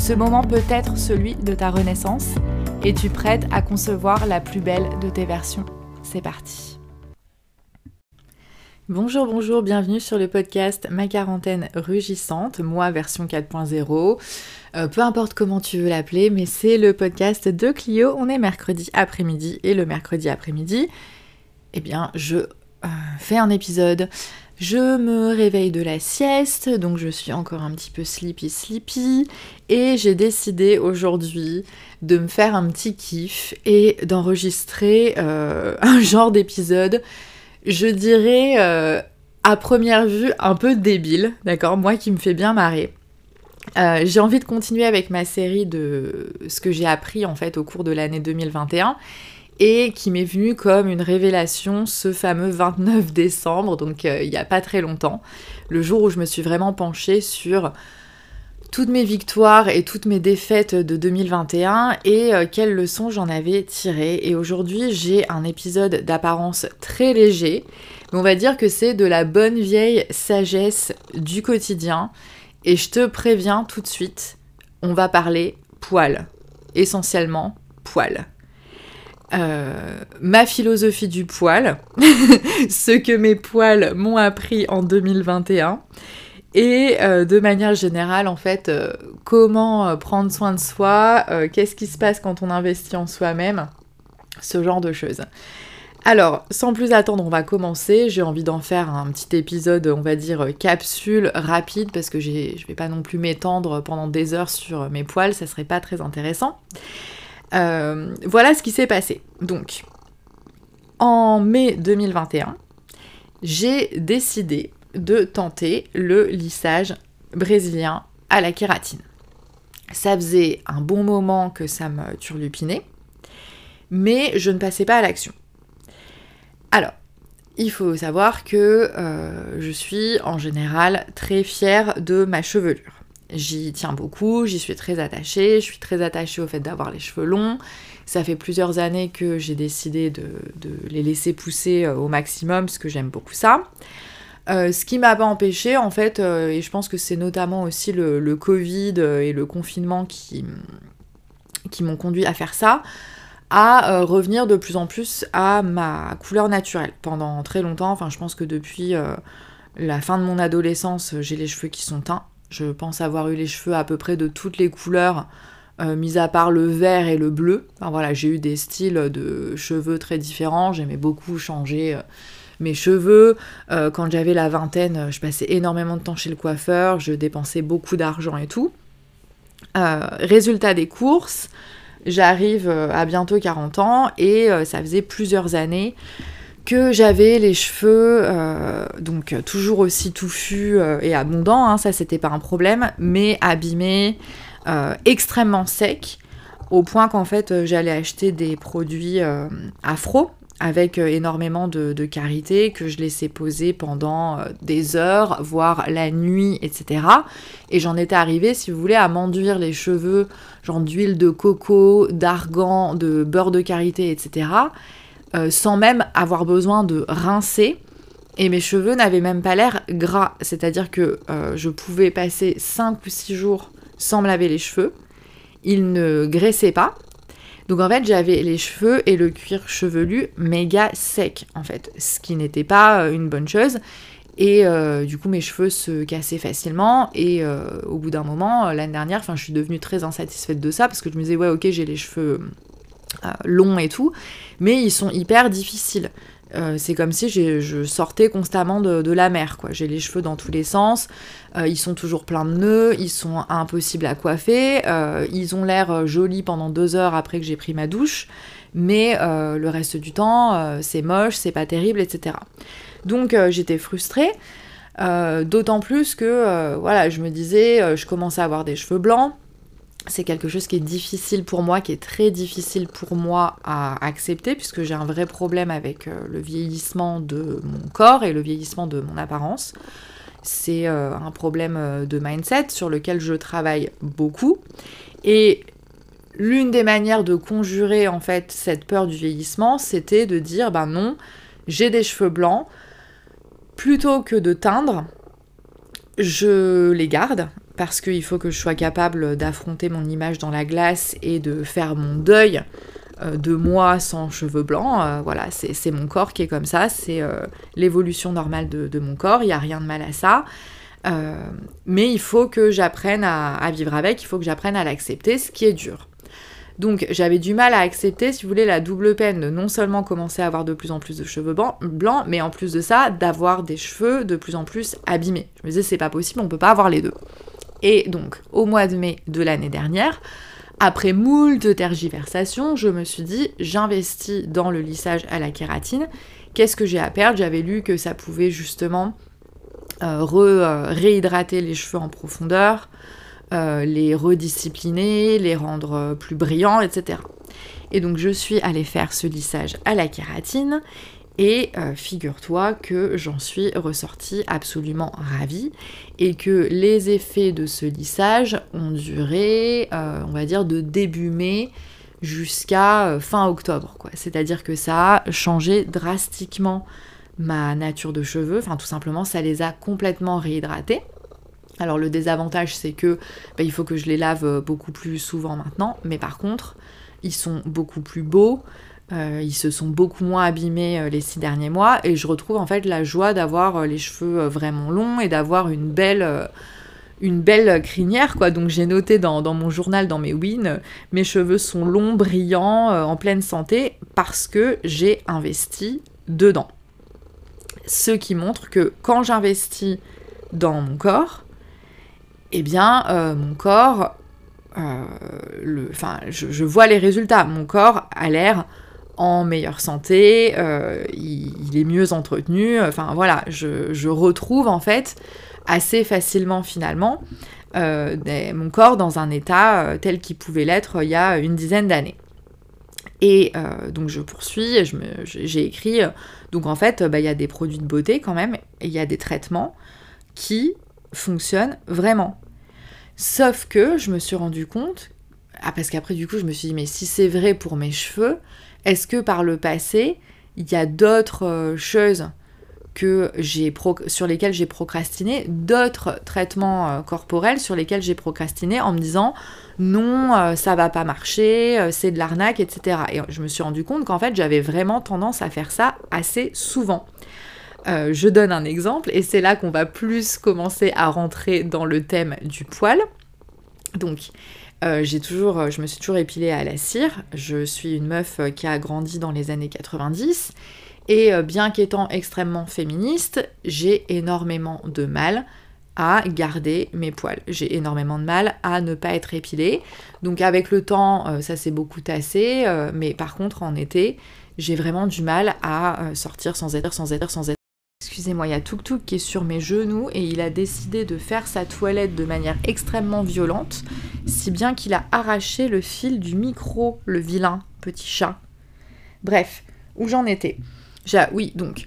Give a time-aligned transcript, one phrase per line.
[0.00, 2.30] Ce moment peut être celui de ta renaissance.
[2.82, 5.66] Es-tu prête à concevoir la plus belle de tes versions
[6.02, 6.78] C'est parti.
[8.88, 14.18] Bonjour, bonjour, bienvenue sur le podcast Ma quarantaine rugissante, moi version 4.0.
[14.74, 18.14] Euh, peu importe comment tu veux l'appeler, mais c'est le podcast de Clio.
[18.16, 20.88] On est mercredi après-midi et le mercredi après-midi,
[21.74, 22.88] eh bien, je euh,
[23.18, 24.08] fais un épisode
[24.60, 29.26] je me réveille de la sieste, donc je suis encore un petit peu sleepy sleepy,
[29.70, 31.64] et j'ai décidé aujourd'hui
[32.02, 37.02] de me faire un petit kiff et d'enregistrer euh, un genre d'épisode,
[37.64, 39.00] je dirais euh,
[39.44, 42.92] à première vue un peu débile, d'accord Moi qui me fait bien marrer.
[43.78, 47.56] Euh, j'ai envie de continuer avec ma série de ce que j'ai appris en fait
[47.56, 48.96] au cours de l'année 2021
[49.60, 54.36] et qui m'est venu comme une révélation ce fameux 29 décembre, donc euh, il n'y
[54.36, 55.22] a pas très longtemps,
[55.68, 57.72] le jour où je me suis vraiment penchée sur
[58.72, 63.62] toutes mes victoires et toutes mes défaites de 2021 et euh, quelles leçons j'en avais
[63.64, 64.20] tirées.
[64.22, 67.64] Et aujourd'hui, j'ai un épisode d'apparence très léger,
[68.12, 72.10] mais on va dire que c'est de la bonne vieille sagesse du quotidien.
[72.64, 74.38] Et je te préviens tout de suite,
[74.82, 76.26] on va parler poils.
[76.74, 78.26] Essentiellement poils.
[79.32, 81.78] Euh, ma philosophie du poil,
[82.68, 85.80] ce que mes poils m'ont appris en 2021,
[86.54, 88.92] et euh, de manière générale, en fait, euh,
[89.22, 93.68] comment prendre soin de soi, qu'est-ce qui se passe quand on investit en soi-même,
[94.40, 95.20] ce genre de choses.
[96.04, 98.08] Alors, sans plus attendre, on va commencer.
[98.08, 102.66] J'ai envie d'en faire un petit épisode, on va dire capsule rapide, parce que je
[102.66, 106.00] vais pas non plus m'étendre pendant des heures sur mes poils, ça serait pas très
[106.00, 106.58] intéressant.
[107.54, 109.22] Euh, voilà ce qui s'est passé.
[109.40, 109.84] Donc,
[110.98, 112.56] en mai 2021,
[113.42, 116.94] j'ai décidé de tenter le lissage
[117.34, 119.00] brésilien à la kératine.
[119.92, 122.82] Ça faisait un bon moment que ça me turlupinait,
[123.90, 125.32] mais je ne passais pas à l'action.
[126.70, 126.92] Alors,
[127.56, 132.99] il faut savoir que euh, je suis en général très fière de ma chevelure.
[133.32, 136.98] J'y tiens beaucoup, j'y suis très attachée, je suis très attachée au fait d'avoir les
[136.98, 137.58] cheveux longs.
[138.06, 140.24] Ça fait plusieurs années que j'ai décidé de,
[140.88, 143.70] les laisser pousser euh, au maximum parce que j'aime beaucoup ça.
[144.48, 147.62] Euh, ce qui m'a pas empêché en fait, euh, et je pense que c'est notamment
[147.62, 150.44] aussi le, Covid et le confinement qui,
[151.70, 152.82] qui m'ont conduit à faire ça,
[153.50, 156.92] à revenir de plus en plus à ma couleur naturelle.
[157.02, 158.94] Pendant très longtemps, enfin je pense que depuis
[159.76, 162.24] la fin de mon adolescence, j'ai les cheveux qui sont teints.
[162.50, 165.28] Je pense avoir eu les cheveux à peu près de toutes les couleurs,
[165.80, 167.68] euh, mis à part le vert et le bleu.
[168.12, 170.72] J'ai eu des styles de cheveux très différents.
[170.72, 172.02] J'aimais beaucoup changer euh,
[172.58, 173.36] mes cheveux.
[173.70, 176.98] Euh, quand j'avais la vingtaine, je passais énormément de temps chez le coiffeur.
[176.98, 178.72] Je dépensais beaucoup d'argent et tout.
[179.74, 181.50] résultat des courses,
[182.04, 185.94] j'arrive à bientôt 40 ans et ça faisait plusieurs années
[186.70, 192.18] que j'avais les cheveux euh, donc toujours aussi touffus euh, et abondants, hein, ça c'était
[192.18, 194.18] pas un problème, mais abîmés,
[194.68, 196.18] euh, extrêmement secs,
[196.70, 199.18] au point qu'en fait j'allais acheter des produits
[199.82, 200.30] afro
[200.60, 206.60] avec énormément de, de, carité que je laissais poser pendant des heures, voire la nuit,
[206.62, 207.02] etc.
[207.70, 210.28] Et j'en étais arrivée, si vous voulez, à m'enduire les cheveux,
[210.62, 214.46] genre d'huile de coco, d'argan, de beurre de karité, etc.
[215.36, 217.78] Euh, sans même avoir besoin de rincer.
[218.36, 222.98] Et mes cheveux n'avaient même pas l'air gras, c'est-à-dire que euh, je pouvais passer 5
[223.04, 224.92] ou 6 jours sans me laver les cheveux.
[225.62, 226.96] Ils ne graissaient pas.
[227.68, 232.18] Donc en fait, j'avais les cheveux et le cuir chevelu méga secs, en fait, ce
[232.18, 233.78] qui n'était pas euh, une bonne chose.
[234.38, 234.64] Et
[235.04, 237.10] du coup, mes cheveux se cassaient facilement.
[237.14, 241.02] Et au bout d'un moment, l'année dernière, je suis devenue très insatisfaite de ça parce
[241.02, 242.40] que je me disais, ouais, ok, j'ai les cheveux
[243.44, 244.12] longs et tout
[244.60, 246.10] mais ils sont hyper difficiles.
[246.54, 249.70] euh, c'est comme si je sortais constamment de, la mer, quoi.
[249.72, 251.08] J'ai les cheveux dans tous les sens,
[251.56, 255.64] euh, ils sont toujours pleins de nœuds, ils sont impossibles à coiffer, euh, ils ont
[255.64, 258.28] l'air jolis pendant deux heures après que j'ai pris ma douche,
[258.74, 262.36] mais le reste du temps, c'est moche, c'est pas terrible, etc.
[263.04, 264.30] Donc j'étais frustrée,
[264.98, 269.32] d'autant plus que, voilà, je me disais, je commençais à avoir des cheveux blancs,
[270.06, 274.04] c'est quelque chose qui est difficile pour moi, qui est très difficile pour moi à
[274.04, 278.40] accepter, puisque j'ai un vrai problème avec euh, le vieillissement de mon corps et le
[278.40, 279.74] vieillissement de mon apparence.
[280.42, 284.58] C'est euh, un problème euh, de mindset sur lequel je travaille beaucoup.
[285.22, 285.64] Et
[286.34, 290.86] l'une des manières de conjurer en fait cette peur du vieillissement, c'était de dire ben
[290.86, 291.16] non,
[291.68, 292.66] j'ai des cheveux blancs,
[293.76, 295.04] plutôt que de teindre,
[296.16, 297.48] je les garde
[297.80, 301.62] parce qu'il faut que je sois capable d'affronter mon image dans la glace et de
[301.62, 302.62] faire mon deuil
[303.22, 305.00] euh, de moi sans cheveux blancs.
[305.00, 307.40] Euh, voilà, c'est mon corps qui est comme ça, c'est euh,
[307.76, 310.44] l'évolution normale de, mon corps, il n'y a rien de mal à ça.
[311.86, 315.50] mais il faut que j'apprenne à, vivre avec, il faut que j'apprenne à l'accepter, ce
[315.50, 316.10] qui est dur.
[316.78, 320.02] Donc j'avais du mal à accepter, si vous voulez, la double peine de non seulement
[320.02, 323.08] commencer à avoir de plus en plus de cheveux blancs, mais en plus de ça,
[323.08, 325.48] d'avoir des cheveux de plus en plus abîmés.
[325.62, 327.14] Je me disais, c'est pas possible, on peut pas avoir les deux.
[327.82, 330.20] Et donc, au mois de mai de l'année dernière,
[330.80, 336.08] après moult tergiversations, je me suis dit, j'investis dans le lissage à la kératine.
[336.54, 337.38] Qu'est-ce que j'ai à perdre?
[337.38, 339.14] J'avais lu que ça pouvait justement
[340.02, 342.88] euh, euh, réhydrater les cheveux en profondeur,
[343.52, 347.18] euh, les rediscipliner, les rendre plus brillants, etc.
[347.92, 350.80] Et donc je suis allée faire ce lissage à la kératine
[351.40, 355.72] et euh, figure-toi que j'en suis ressortie absolument ravie
[356.18, 361.30] et que les effets de ce lissage ont duré, euh, on va dire, de début
[361.30, 361.70] mai
[362.20, 363.96] jusqu'à euh, fin octobre.
[364.12, 366.84] C'est-à-dire que ça a changé drastiquement
[367.38, 371.00] ma nature de cheveux, enfin tout simplement ça les a complètement réhydratés.
[371.78, 373.18] Alors le désavantage c'est que
[373.56, 376.76] bah, il faut que je les lave beaucoup plus souvent maintenant, mais par contre
[377.22, 378.62] ils sont beaucoup plus beaux,
[379.12, 382.56] euh, ils se sont beaucoup moins abîmés euh, les six derniers mois et je retrouve
[382.58, 386.48] en fait la joie d'avoir euh, les cheveux vraiment longs et d'avoir une belle,
[387.20, 388.52] une belle crinière quoi.
[388.52, 390.80] Donc j'ai noté dans, mon journal, dans mes wins,
[391.10, 396.68] mes cheveux sont longs, brillants, en pleine santé parce que j'ai investi dedans.
[397.86, 399.98] Ce qui montre que quand j'investis
[400.52, 401.44] dans mon corps,
[402.52, 404.14] eh bien mon corps,
[404.76, 407.44] enfin je vois les résultats.
[407.44, 408.66] Mon corps a l'air
[409.20, 415.14] en meilleure santé, euh, il, est mieux entretenu, enfin voilà, je, retrouve en fait
[415.66, 417.22] assez facilement finalement
[417.76, 418.16] euh,
[418.54, 421.86] mon corps dans un état euh, tel qu'il pouvait l'être il y a une dizaine
[421.86, 422.16] d'années.
[423.20, 423.52] Et
[423.92, 424.78] donc je poursuis,
[425.24, 426.00] j'ai écrit,
[426.50, 428.98] donc en fait bah, il y a des produits de beauté quand même, il y
[428.98, 429.76] a des traitements
[430.34, 430.72] qui
[431.12, 432.40] fonctionnent vraiment.
[433.16, 435.10] Sauf que je me suis rendu compte,
[435.60, 437.92] ah, parce qu'après du coup je me suis dit mais si c'est vrai pour mes
[437.92, 438.38] cheveux,
[438.84, 440.18] est-ce que par le passé,
[440.56, 442.30] il y a d'autres euh, choses
[442.92, 443.30] que
[444.08, 449.32] sur lesquelles j'ai procrastiné, d'autres traitements euh, corporels sur lesquels j'ai procrastiné en me disant
[449.78, 452.98] non, euh, ça va pas marcher, c'est de l'arnaque, etc.
[453.12, 456.50] Et je me suis rendu compte qu'en fait j'avais vraiment tendance à faire ça assez
[456.52, 457.06] souvent.
[457.86, 462.04] je donne un exemple et c'est là qu'on va plus commencer à rentrer dans le
[462.04, 462.98] thème du poil.
[463.96, 464.30] Donc,
[464.82, 467.22] euh, j'ai toujours, euh, je me suis toujours épilée à la cire.
[467.34, 470.52] Je suis une meuf euh, qui a grandi dans les années 90.
[471.08, 475.44] Et bien qu'étant extrêmement féministe, j'ai énormément de mal
[475.96, 477.40] à garder mes poils.
[477.48, 479.82] J'ai énormément de mal à ne pas être épilée.
[480.22, 482.64] Donc avec le temps, ça s'est beaucoup tassé.
[482.94, 484.18] mais par contre, en été,
[484.56, 487.59] j'ai vraiment du mal à sortir sans être, sans être, sans être.
[488.20, 491.06] Excusez-moi, il y a Tuk Tuk qui est sur mes genoux et il a décidé
[491.06, 493.82] de faire sa toilette de manière extrêmement violente,
[494.26, 498.38] si bien qu'il a arraché le fil du micro, le vilain petit chat.
[499.24, 499.64] Bref,
[499.96, 500.58] où j'en étais
[501.32, 501.86] Oui, donc,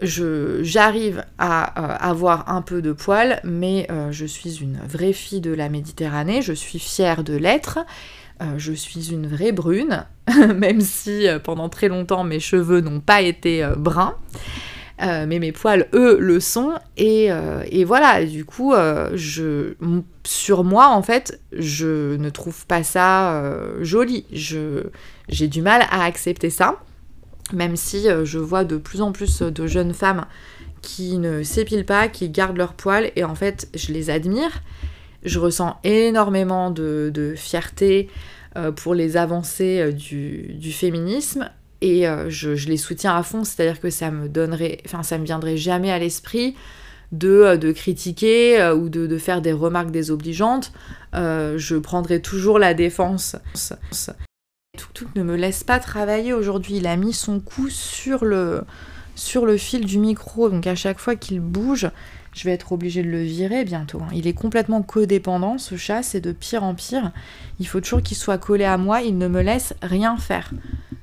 [0.00, 5.40] j'arrive à euh, avoir un peu de poils, mais euh, je suis une vraie fille
[5.40, 7.80] de la Méditerranée, je suis fière de l'être.
[8.40, 10.06] Euh, je suis une vraie brune,
[10.54, 14.14] même si pendant très longtemps mes cheveux n'ont pas été bruns.
[15.00, 16.74] Euh, mais mes poils, eux, le sont.
[16.96, 19.74] Et, euh, voilà, du coup, euh, je,
[20.24, 24.26] sur moi, en fait, je ne trouve pas ça joli.
[25.28, 26.78] J'ai du mal à accepter ça,
[27.52, 30.26] même si je vois de plus en plus de jeunes femmes
[30.82, 34.62] qui ne s'épilent pas, qui gardent leurs poils, et en fait, je les admire.
[35.24, 38.08] Je ressens énormément de, fierté
[38.76, 41.48] pour les avancées du féminisme,
[41.82, 45.56] et je, les soutiens à fond, c'est-à-dire que ça me donnerait, enfin ça me viendrait
[45.56, 46.54] jamais à l'esprit
[47.10, 50.72] de, de critiquer ou de, de, faire des remarques désobligeantes.
[51.12, 53.36] je prendrai toujours la défense.
[54.94, 56.76] Tuk ne me laisse pas travailler aujourd'hui.
[56.76, 58.62] Il a mis son cou sur le,
[59.14, 61.90] sur le fil du micro, donc à chaque fois qu'il bouge,
[62.34, 64.00] je vais être obligée de le virer bientôt.
[64.00, 64.08] Hein.
[64.14, 67.12] Il est complètement codépendant, ce chat, c'est de pire en pire.
[67.60, 70.50] Il faut toujours qu'il soit collé à moi, il ne me laisse rien faire.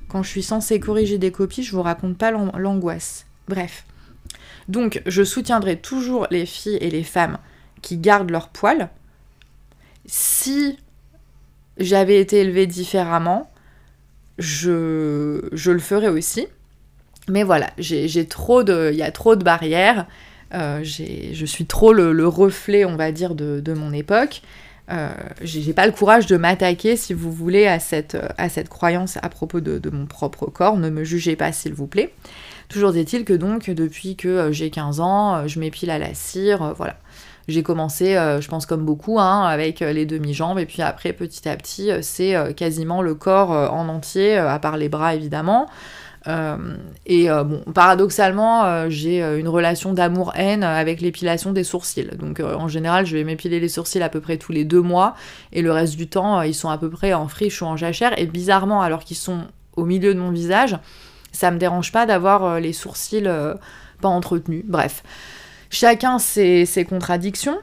[0.08, 3.26] Quand je suis censée corriger des copies, je vous raconte pas l'angoisse.
[3.48, 3.84] Bref.
[4.68, 7.38] Donc, je soutiendrai toujours les filles et les femmes
[7.80, 8.90] qui gardent leur poil.
[10.06, 10.78] Si
[11.78, 13.50] j'avais été élevée différemment,
[14.38, 16.48] je, je le ferais aussi.
[17.28, 20.06] Mais voilà, j'ai trop de, il y a trop de barrières.
[20.52, 24.42] Euh, je suis trop le, reflet, on va dire, de, mon époque.
[24.90, 25.08] Euh,
[25.40, 29.28] j'ai pas le courage de m'attaquer, si vous voulez, à cette, à cette croyance à
[29.28, 30.76] propos de, mon propre corps.
[30.76, 32.12] Ne me jugez pas, s'il vous plaît.
[32.68, 36.14] Toujours est-il que donc, depuis que euh, j'ai 15 ans, euh, je m'épile à la
[36.14, 36.96] cire, voilà.
[37.48, 41.56] J'ai commencé, je pense comme beaucoup, hein, avec les demi-jambes, et puis après, petit à
[41.56, 45.66] petit, c'est quasiment le corps en entier, à part les bras évidemment.
[46.26, 52.10] Euh, et euh, paradoxalement, euh, j'ai une relation d'amour-haine avec l'épilation des sourcils.
[52.18, 55.14] Donc en général, je vais m'épiler les sourcils à peu près tous les deux mois,
[55.52, 58.18] et le reste du temps, ils sont à peu près en friche ou en jachère.
[58.18, 59.44] Et bizarrement, alors qu'ils sont
[59.76, 60.76] au milieu de mon visage,
[61.32, 63.28] ça me dérange pas d'avoir les sourcils
[64.00, 64.64] pas entretenus.
[64.66, 65.02] Bref,
[65.70, 67.58] chacun ses, ses contradictions.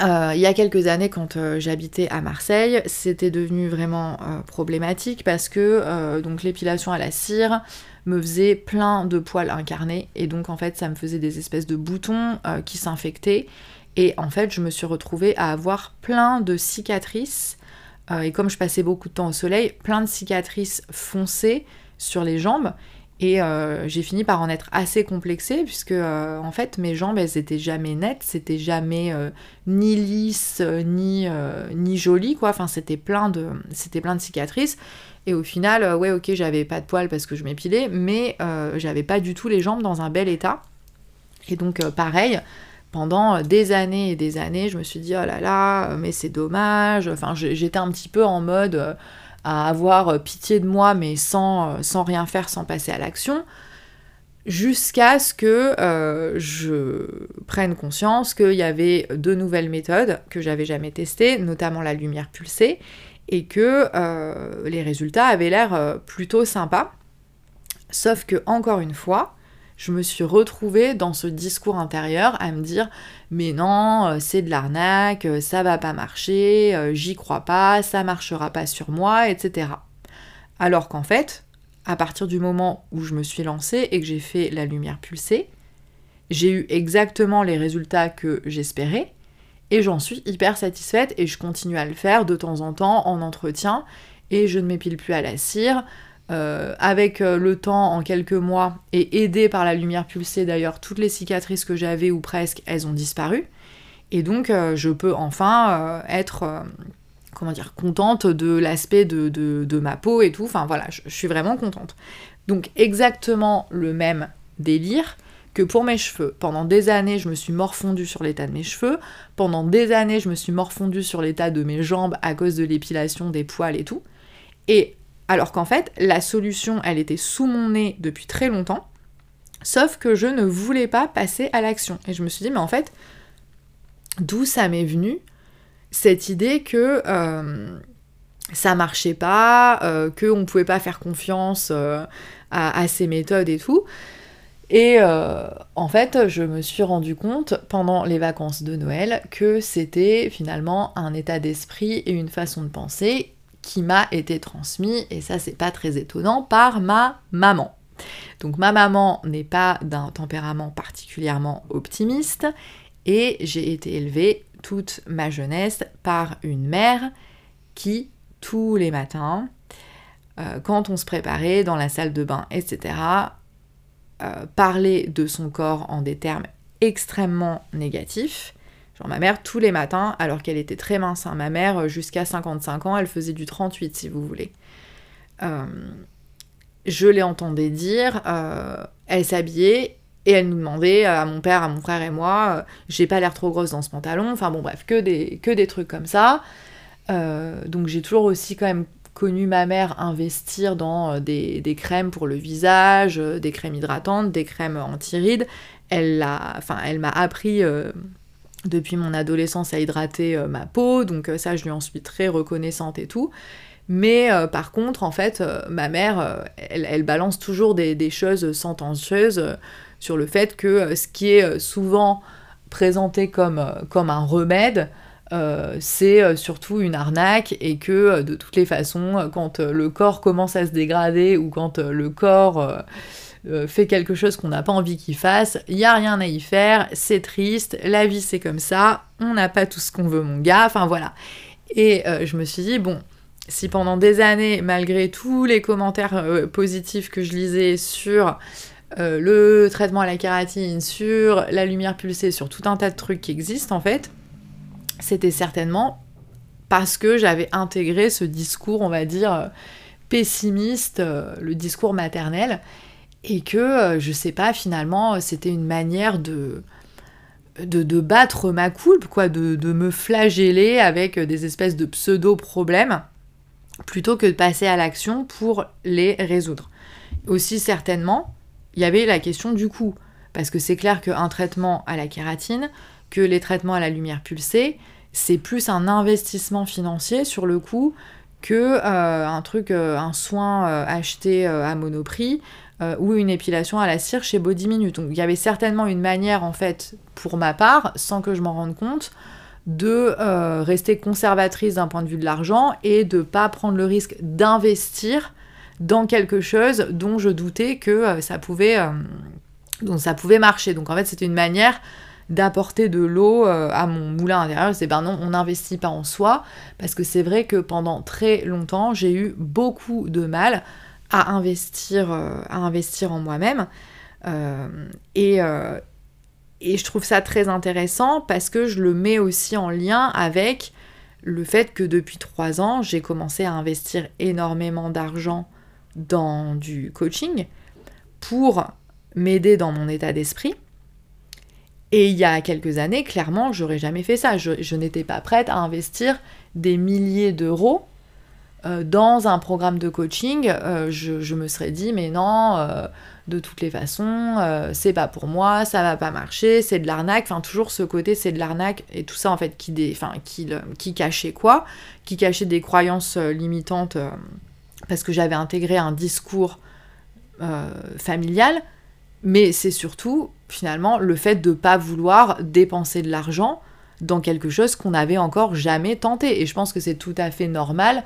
[0.00, 4.40] Euh, il y a quelques années, quand euh, j'habitais à Marseille, c'était devenu vraiment euh,
[4.40, 7.60] problématique parce que donc l'épilation à la cire
[8.06, 11.66] me faisait plein de poils incarnés et donc en fait ça me faisait des espèces
[11.66, 13.46] de boutons qui s'infectaient.
[13.96, 17.58] Et en fait je me suis retrouvée à avoir plein de cicatrices
[18.22, 21.64] et comme je passais beaucoup de temps au soleil, plein de cicatrices foncées
[21.98, 22.72] sur les jambes
[23.22, 27.18] et euh, j'ai fini par en être assez complexée, puisque euh, en fait mes jambes
[27.18, 29.30] elles étaient jamais nettes, c'était jamais euh,
[29.68, 31.28] ni lisses, ni,
[31.72, 32.50] ni quoi.
[32.50, 33.50] Enfin, c'était plein, de,
[34.02, 34.76] plein de cicatrices.
[35.26, 38.36] Et au final, ouais, ok, j'avais pas de poils parce que je m'épilais, mais
[38.76, 40.62] j'avais pas du tout les jambes dans un bel état.
[41.48, 42.40] Et donc, pareil,
[42.90, 46.28] pendant des années et des années, je me suis dit, oh là là, mais c'est
[46.28, 47.06] dommage.
[47.06, 48.96] Enfin, j'étais un petit peu en mode
[49.44, 52.98] à avoir euh, pitié de moi, mais sans, euh, sans rien faire, sans passer à
[52.98, 53.44] l'action,
[54.46, 60.64] jusqu'à ce que euh, je prenne conscience qu'il y avait de nouvelles méthodes que j'avais
[60.64, 62.78] jamais testées, notamment la lumière pulsée,
[63.28, 63.88] et que
[64.68, 66.92] les résultats avaient l'air plutôt sympas.
[67.88, 69.36] Sauf que, encore une fois,
[69.82, 72.88] je me suis retrouvée dans ce discours intérieur à me dire
[73.32, 77.82] mais non, euh, c'est de l'arnaque, euh, ça va pas marcher, euh, j'y crois pas,
[77.82, 79.70] ça marchera pas sur moi, etc.
[80.60, 81.44] Alors qu'en fait,
[81.84, 85.00] à partir du moment où je me suis lancée et que j'ai fait la lumière
[85.00, 85.48] pulsée,
[86.30, 89.12] j'ai eu exactement les résultats que j'espérais
[89.72, 93.08] et j'en suis hyper satisfaite et je continue à le faire de temps en temps
[93.08, 93.84] en entretien
[94.30, 95.82] et je ne m'épile plus à la cire.
[96.30, 100.80] Euh, avec euh, le temps en quelques mois et aidé par la lumière pulsée d'ailleurs,
[100.80, 103.48] toutes les cicatrices que j'avais ou presque, elles ont disparu.
[104.12, 106.64] Et donc euh, je peux enfin être,
[107.34, 110.44] comment dire, contente de l'aspect de, ma peau et tout.
[110.44, 111.96] Enfin voilà, je, suis vraiment contente.
[112.46, 115.16] Donc exactement le même délire
[115.54, 116.34] que pour mes cheveux.
[116.38, 118.98] Pendant des années, je me suis morfondue sur l'état de mes cheveux.
[119.36, 122.64] Pendant des années, je me suis morfondue sur l'état de mes jambes à cause de
[122.64, 124.02] l'épilation des poils et tout.
[124.68, 124.96] Et
[125.28, 128.88] alors qu'en fait, la solution, elle était sous mon nez depuis très longtemps,
[129.62, 131.98] sauf que je ne voulais pas passer à l'action.
[132.06, 132.92] Et je me suis dit, mais en fait,
[134.20, 135.18] d'où ça m'est venu
[135.90, 137.78] cette idée que euh,
[138.52, 142.04] ça marchait pas, euh, qu'on ne pouvait pas faire confiance euh,
[142.50, 143.84] à, ces méthodes et tout.
[144.68, 150.30] Et en fait, je me suis rendu compte pendant les vacances de Noël que c'était
[150.30, 155.38] finalement un état d'esprit et une façon de penser qui m'a été transmis, et ça
[155.38, 157.76] c'est pas très étonnant, par ma maman.
[158.40, 162.46] Donc ma maman n'est pas d'un tempérament particulièrement optimiste,
[163.06, 167.10] et j'ai été élevée toute ma jeunesse par une mère
[167.74, 169.48] qui, tous les matins,
[170.38, 172.94] euh, quand on se préparait dans la salle de bain, etc.,
[174.22, 176.46] euh, parlait de son corps en des termes
[176.80, 178.54] extrêmement négatifs,
[179.08, 182.24] ma mère, tous les matins, alors qu'elle était très mince, hein, ma mère, euh, jusqu'à
[182.24, 184.52] 55 ans, elle faisait du 38 si vous voulez.
[185.42, 185.66] Euh,
[186.86, 191.68] je l'ai entendue dire, euh, elle s'habillait et elle nous demandait à mon père, à
[191.68, 194.84] mon frère et moi, j'ai pas l'air trop grosse dans ce pantalon, enfin bon bref,
[194.86, 196.42] que des, que des trucs comme ça.
[197.08, 202.28] donc j'ai toujours aussi quand même connu ma mère investir dans des, des crèmes pour
[202.28, 205.46] le visage, des crèmes hydratantes, des crèmes anti-rides.
[205.90, 206.24] Elle,
[206.56, 207.62] enfin, elle m'a appris
[208.64, 212.98] depuis mon adolescence à hydrater ma peau, donc ça je lui en suis très reconnaissante
[212.98, 213.30] et tout.
[213.88, 219.58] Mais par contre, en fait, ma mère, elle, balance toujours des, choses sentencieuses
[219.98, 222.22] sur le fait que ce qui est souvent
[222.72, 224.88] présenté comme, un remède,
[225.32, 229.88] euh, c'est euh, surtout une arnaque et que euh, de toutes les façons, quand le
[229.88, 232.82] corps commence à se dégrader ou quand le corps
[233.66, 236.40] fait quelque chose qu'on n'a pas envie qu'il fasse, il n'y a rien à y
[236.40, 240.22] faire, c'est triste, la vie c'est comme ça, on n'a pas tout ce qu'on veut
[240.22, 241.12] mon gars, enfin voilà.
[241.74, 243.00] Et je me suis dit, bon,
[243.48, 248.38] si pendant des années, malgré tous les commentaires positifs que je lisais sur
[248.96, 253.20] le traitement à la kératine, sur la lumière pulsée, sur tout un tas de trucs
[253.20, 254.10] qui existent en fait,
[255.00, 256.02] c'était certainement
[256.68, 259.48] parce que j'avais intégré ce discours, on va dire, euh,
[260.08, 262.60] pessimiste, euh, le discours maternel,
[263.24, 266.62] et que, euh, je sais pas, finalement, c'était une manière de,
[267.58, 273.02] de, battre ma coulpe, quoi, de, me flageller avec des espèces de pseudo-problèmes,
[273.86, 276.70] plutôt que de passer à l'action pour les résoudre.
[277.26, 278.34] Aussi certainement,
[278.74, 279.94] il y avait la question du coût,
[280.32, 282.70] parce que c'est clair qu'un traitement à la kératine,
[283.10, 284.78] que les traitements à la lumière pulsée,
[285.12, 287.94] c'est plus un investissement financier sur le coup
[288.40, 292.40] que euh, un truc, euh, un soin acheté à Monoprix
[292.98, 294.96] ou une épilation à la cire chez Body Minute.
[294.96, 298.42] Donc il y avait certainement une manière en fait, pour ma part, sans que je
[298.42, 299.12] m'en rende compte,
[299.66, 300.14] de
[300.62, 305.34] rester conservatrice d'un point de vue de l'argent et de pas prendre le risque d'investir
[305.80, 308.76] dans quelque chose dont je doutais que ça pouvait,
[309.98, 310.74] ça pouvait marcher.
[310.74, 311.80] Donc en fait c'était une manière
[312.32, 314.74] d'apporter de l'eau euh, à mon moulin intérieur.
[314.74, 316.44] C'est ben non, on n'investit pas en soi,
[316.78, 320.62] parce que c'est vrai que pendant très longtemps, j'ai eu beaucoup de mal
[321.12, 323.66] à investir, euh, à investir en moi-même.
[324.26, 325.38] Euh, et,
[326.60, 330.72] et je trouve ça très intéressant parce que je le mets aussi en lien avec
[331.22, 335.48] le fait que depuis trois ans, j'ai commencé à investir énormément d'argent
[335.96, 337.46] dans du coaching
[338.20, 338.64] pour
[339.14, 340.54] m'aider dans mon état d'esprit
[341.92, 344.38] et il y a quelques années, clairement, j'aurais jamais fait ça.
[344.38, 346.18] Je, n'étais pas prête à investir
[346.54, 347.86] des milliers d'euros
[348.64, 350.48] euh, dans un programme de coaching.
[350.48, 352.86] Euh, je, me serais dit, mais non, euh,
[353.26, 354.36] de toutes les façons,
[354.72, 357.24] c'est pas pour moi, ça va pas marcher, c'est de l'arnaque.
[357.24, 359.74] Enfin, toujours ce côté, c'est de l'arnaque et tout ça, en fait, qui,
[360.24, 360.48] qui,
[360.78, 361.64] qui cachait quoi
[362.04, 363.96] Qui cachait des croyances limitantes
[364.88, 366.58] parce que j'avais intégré un discours
[367.96, 368.62] familial.
[369.24, 373.62] Mais c'est surtout finalement le fait de pas vouloir dépenser de l'argent
[374.00, 376.42] dans quelque chose qu'on n'avait encore jamais tenté.
[376.42, 378.04] Et je pense que c'est tout à fait normal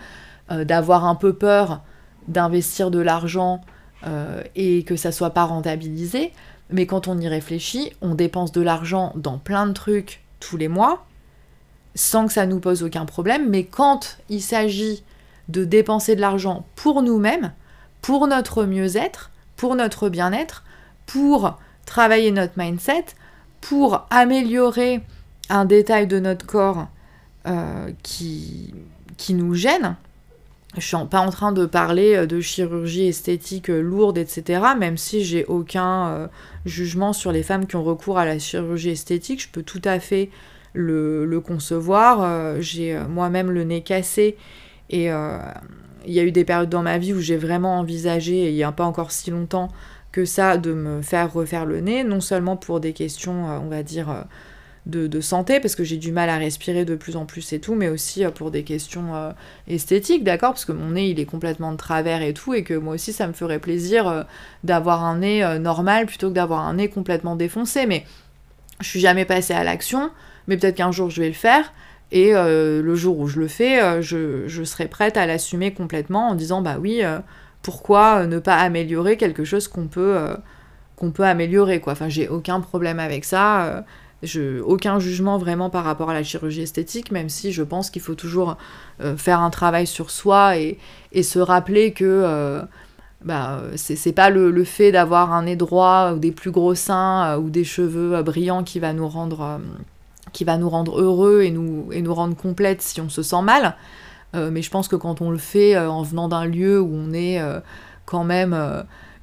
[0.51, 1.83] euh, d'avoir un peu peur
[2.29, 3.61] d'investir de l'argent
[4.07, 6.33] euh, et que ça soit pas rentabilisé.
[6.71, 10.69] Mais quand on y réfléchit, on dépense de l'argent dans plein de trucs tous les
[10.69, 11.07] mois
[11.95, 13.49] sans que ça nous pose aucun problème.
[13.49, 15.03] Mais quand il s'agit
[15.49, 17.53] de dépenser de l'argent pour nous-mêmes,
[18.03, 20.65] pour notre mieux-être, pour notre bien-être,
[21.07, 23.07] pour travailler notre mindset,
[23.61, 25.03] pour améliorer
[25.49, 26.89] un détail de notre corps
[27.47, 28.75] euh, qui,
[29.17, 29.97] qui nous gêne.
[30.77, 34.62] Je suis pas en train de parler euh, de chirurgie esthétique euh, lourde, etc.
[34.79, 36.29] Même si j'ai aucun
[36.65, 40.01] jugement sur les femmes qui ont recours à la chirurgie esthétique, je peux tout à
[40.01, 40.31] fait
[40.75, 42.61] le, concevoir.
[42.61, 44.37] j'ai moi-même le nez cassé
[44.91, 45.11] et
[46.07, 48.62] il y a eu des périodes dans ma vie où j'ai vraiment envisagé, il n'y
[48.62, 49.69] a pas encore si longtemps,
[50.12, 53.69] que ça de me faire refaire le nez, non seulement pour des questions, euh, on
[53.69, 54.25] va dire,
[54.94, 57.61] euh, de, santé, parce que j'ai du mal à respirer de plus en plus et
[57.61, 59.35] tout, mais aussi euh, pour des questions
[59.68, 62.75] esthétiques, d'accord Parce que mon nez, il est complètement de travers et tout, et que
[62.75, 64.27] moi aussi, ça me ferait plaisir
[64.64, 67.87] d'avoir un nez normal plutôt que d'avoir un nez complètement défoncé.
[67.87, 68.05] Mais
[68.81, 70.11] je suis jamais passée à l'action,
[70.46, 71.72] mais peut-être qu'un jour, je vais le faire.
[72.12, 76.62] Et le jour où je le fais, je, serai prête à l'assumer complètement en disant,
[76.62, 77.03] bah oui
[77.66, 80.37] pourquoi euh, ne pas améliorer quelque chose qu'on peut, euh,
[80.94, 81.94] qu'on peut améliorer quoi.
[81.94, 83.85] Enfin, j'ai aucun problème avec ça.
[84.37, 88.03] Euh, aucun jugement vraiment par rapport à la chirurgie esthétique, même si je pense qu'il
[88.03, 88.57] faut toujours
[89.17, 90.79] faire un travail sur soi et,
[91.23, 92.61] se rappeler que
[93.23, 97.51] bah, c'est pas le, fait d'avoir un nez droit ou des plus gros seins ou
[97.51, 99.61] des cheveux brillants qui va nous rendre,
[100.99, 103.77] heureux et nous, rendre complètes si on se sent mal.
[104.37, 106.93] Euh, mais je pense que quand on le fait euh, en venant d'un lieu où
[106.93, 107.61] on est euh,
[108.05, 108.57] quand même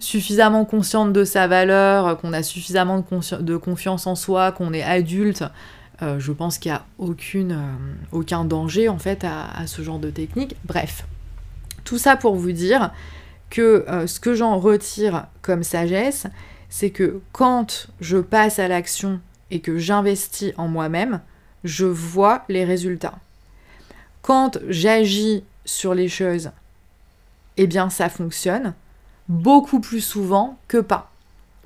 [0.04, 3.04] suffisamment consciente de sa valeur, qu'on a suffisamment
[3.40, 5.44] de, confiance en soi, qu'on est adulte,
[6.02, 7.66] je pense qu'il n'y a
[8.12, 10.58] aucun danger en fait à, ce genre de technique.
[10.66, 11.06] Bref,
[11.86, 12.92] Tout ça pour vous dire
[13.54, 16.26] que euh, ce que j'en retire comme sagesse,
[16.70, 21.22] c'est que quand je passe à l'action et que j'investis en moi-même,
[21.64, 23.20] je vois les résultats.
[24.24, 26.50] Quand j'agis sur les choses,
[27.58, 28.74] eh bien ça fonctionne
[29.30, 31.12] beaucoup plus souvent que pas.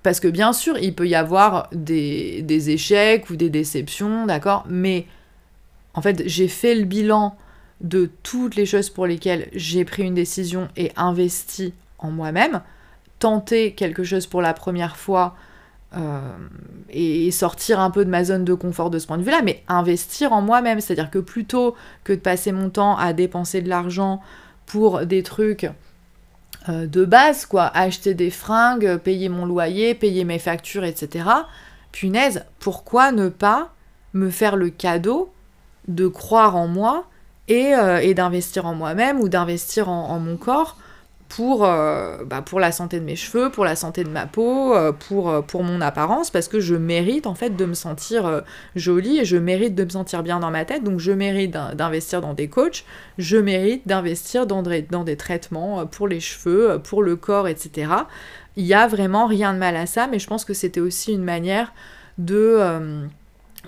[0.04, 4.65] Parce que bien sûr, il peut y avoir des, des échecs ou des déceptions, d'accord
[4.70, 5.06] Mais
[5.93, 7.36] en fait, j'ai fait le bilan
[7.82, 12.62] de toutes les choses pour lesquelles j'ai pris une décision et investi en moi-même.
[13.20, 15.36] Tenter quelque chose pour la première fois
[15.96, 16.20] euh,
[16.89, 19.63] et sortir un peu de ma zone de confort de ce point de vue-là, mais
[19.67, 20.82] investir en moi-même.
[20.82, 24.22] C'est-à-dire que plutôt que de passer mon temps à dépenser de l'argent
[24.65, 25.67] pour des trucs
[26.69, 31.25] de base, quoi, acheter des fringues, payer mon loyer, payer mes factures, etc.
[31.91, 33.73] Punaise, pourquoi ne pas
[34.13, 35.32] me faire le cadeau
[35.88, 37.06] de croire en moi
[37.47, 40.77] et, euh, d'investir en moi-même ou d'investir en, mon corps
[41.30, 44.76] pour, euh, bah, pour la santé de mes cheveux, pour la santé de ma peau,
[44.76, 48.44] euh, pour, pour mon apparence, parce que je mérite en fait de me sentir
[48.76, 52.22] jolie et je mérite de me sentir bien dans ma tête, donc je mérite d'investir
[52.22, 52.86] dans des coachs,
[53.18, 57.92] je mérite d'investir dans, dans des traitements pour les cheveux, pour le corps, etc.
[58.56, 61.13] Il y a vraiment rien de mal à ça, mais je pense que c'était aussi
[61.13, 61.74] une manière
[62.18, 63.08] de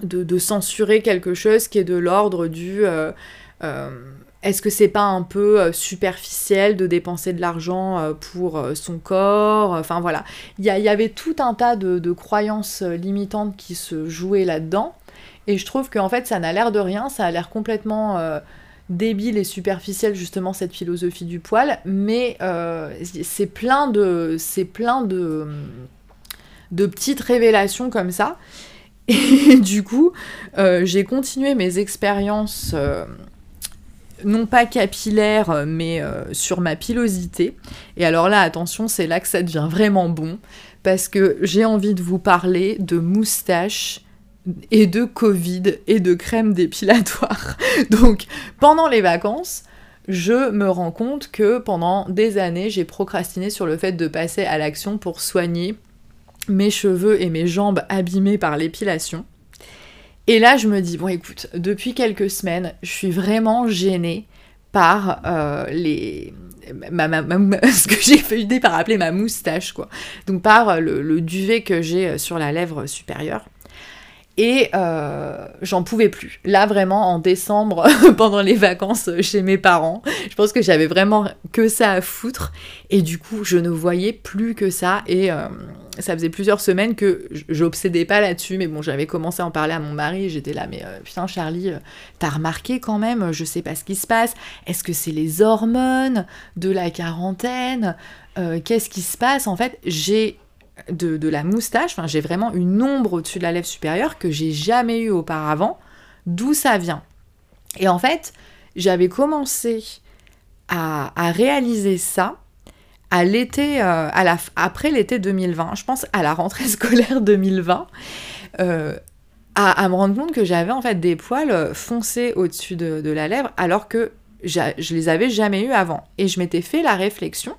[0.04, 3.12] de, censurer quelque chose qui est de l'ordre du euh,
[3.64, 3.90] euh,
[4.44, 9.72] est-ce que c'est pas un peu euh, superficiel de dépenser de l'argent pour son corps?
[9.72, 10.24] Enfin voilà,
[10.58, 14.96] il y, avait tout un tas de, croyances limitantes qui se jouaient là-dedans.
[15.48, 18.20] Et je trouve qu'en fait, ça n'a l'air de rien, ça a l'air complètement
[18.90, 21.80] débile et superficiel, justement, cette philosophie du poil.
[21.86, 22.38] Mais
[23.24, 24.36] c'est plein de.
[24.38, 25.48] C'est plein de.
[26.72, 28.38] de petites révélations comme ça.
[29.10, 30.14] Et du coup,
[30.58, 33.06] euh, j'ai continué mes expériences, euh,
[34.26, 37.56] non pas capillaires, mais euh, sur ma pilosité.
[37.98, 40.40] Et alors là, attention, c'est là que ça devient vraiment bon,
[40.84, 44.02] parce que j'ai envie de vous parler de moustaches
[44.72, 47.58] et de Covid et de crème dépilatoire.
[47.90, 48.26] Donc,
[48.60, 49.64] pendant les vacances,
[50.08, 54.44] je me rends compte que pendant des années, j'ai procrastiné sur le fait de passer
[54.44, 55.76] à l'action pour soigner
[56.48, 59.26] mes cheveux et mes jambes abîmées par l'épilation.
[60.30, 64.28] Et là, je me dis, bon écoute, depuis quelques semaines, je suis vraiment gênée
[64.72, 66.36] par euh, les...
[66.68, 69.90] ce que j'ai fait par appeler ma moustache, quoi.
[70.28, 73.44] Donc par le duvet que j'ai sur la lèvre supérieure.
[74.42, 76.40] Et euh, j'en pouvais plus.
[76.46, 77.86] Là, vraiment, en décembre,
[78.18, 82.54] pendant les vacances chez mes parents, je pense que j'avais vraiment que ça à foutre.
[82.90, 85.04] Et du coup, je ne voyais plus que ça.
[85.08, 85.50] Et euh,
[86.00, 88.58] ça faisait plusieurs semaines que j'obsédais pas là-dessus.
[88.58, 90.30] Mais bon, j'avais commencé à en parler à mon mari.
[90.30, 91.74] J'étais là, mais euh, putain, Charlie,
[92.18, 94.36] t'as remarqué quand même, je sais pas ce qui se passe.
[94.68, 96.26] Est-ce que c'est les hormones
[96.56, 97.98] de la quarantaine?
[98.64, 99.48] Qu'est-ce qui se passe?
[99.48, 100.40] En fait, j'ai
[100.92, 104.52] de, la moustache, enfin j'ai vraiment une ombre au-dessus de la lèvre supérieure que j'ai
[104.52, 105.80] jamais eu auparavant,
[106.26, 107.04] d'où ça vient?
[107.78, 108.34] Et en fait,
[108.76, 109.84] j'avais commencé
[110.68, 112.38] à, réaliser ça
[113.12, 117.88] à l'été, euh, à la, après l'été 2020, je pense à la rentrée scolaire 2020,
[118.60, 118.96] euh,
[119.56, 123.28] à, me rendre compte que j'avais en fait des poils foncés au-dessus de, de la
[123.28, 124.12] lèvre alors que
[124.44, 126.04] je les avais jamais eu avant.
[126.18, 127.56] Et je m'étais fait la réflexion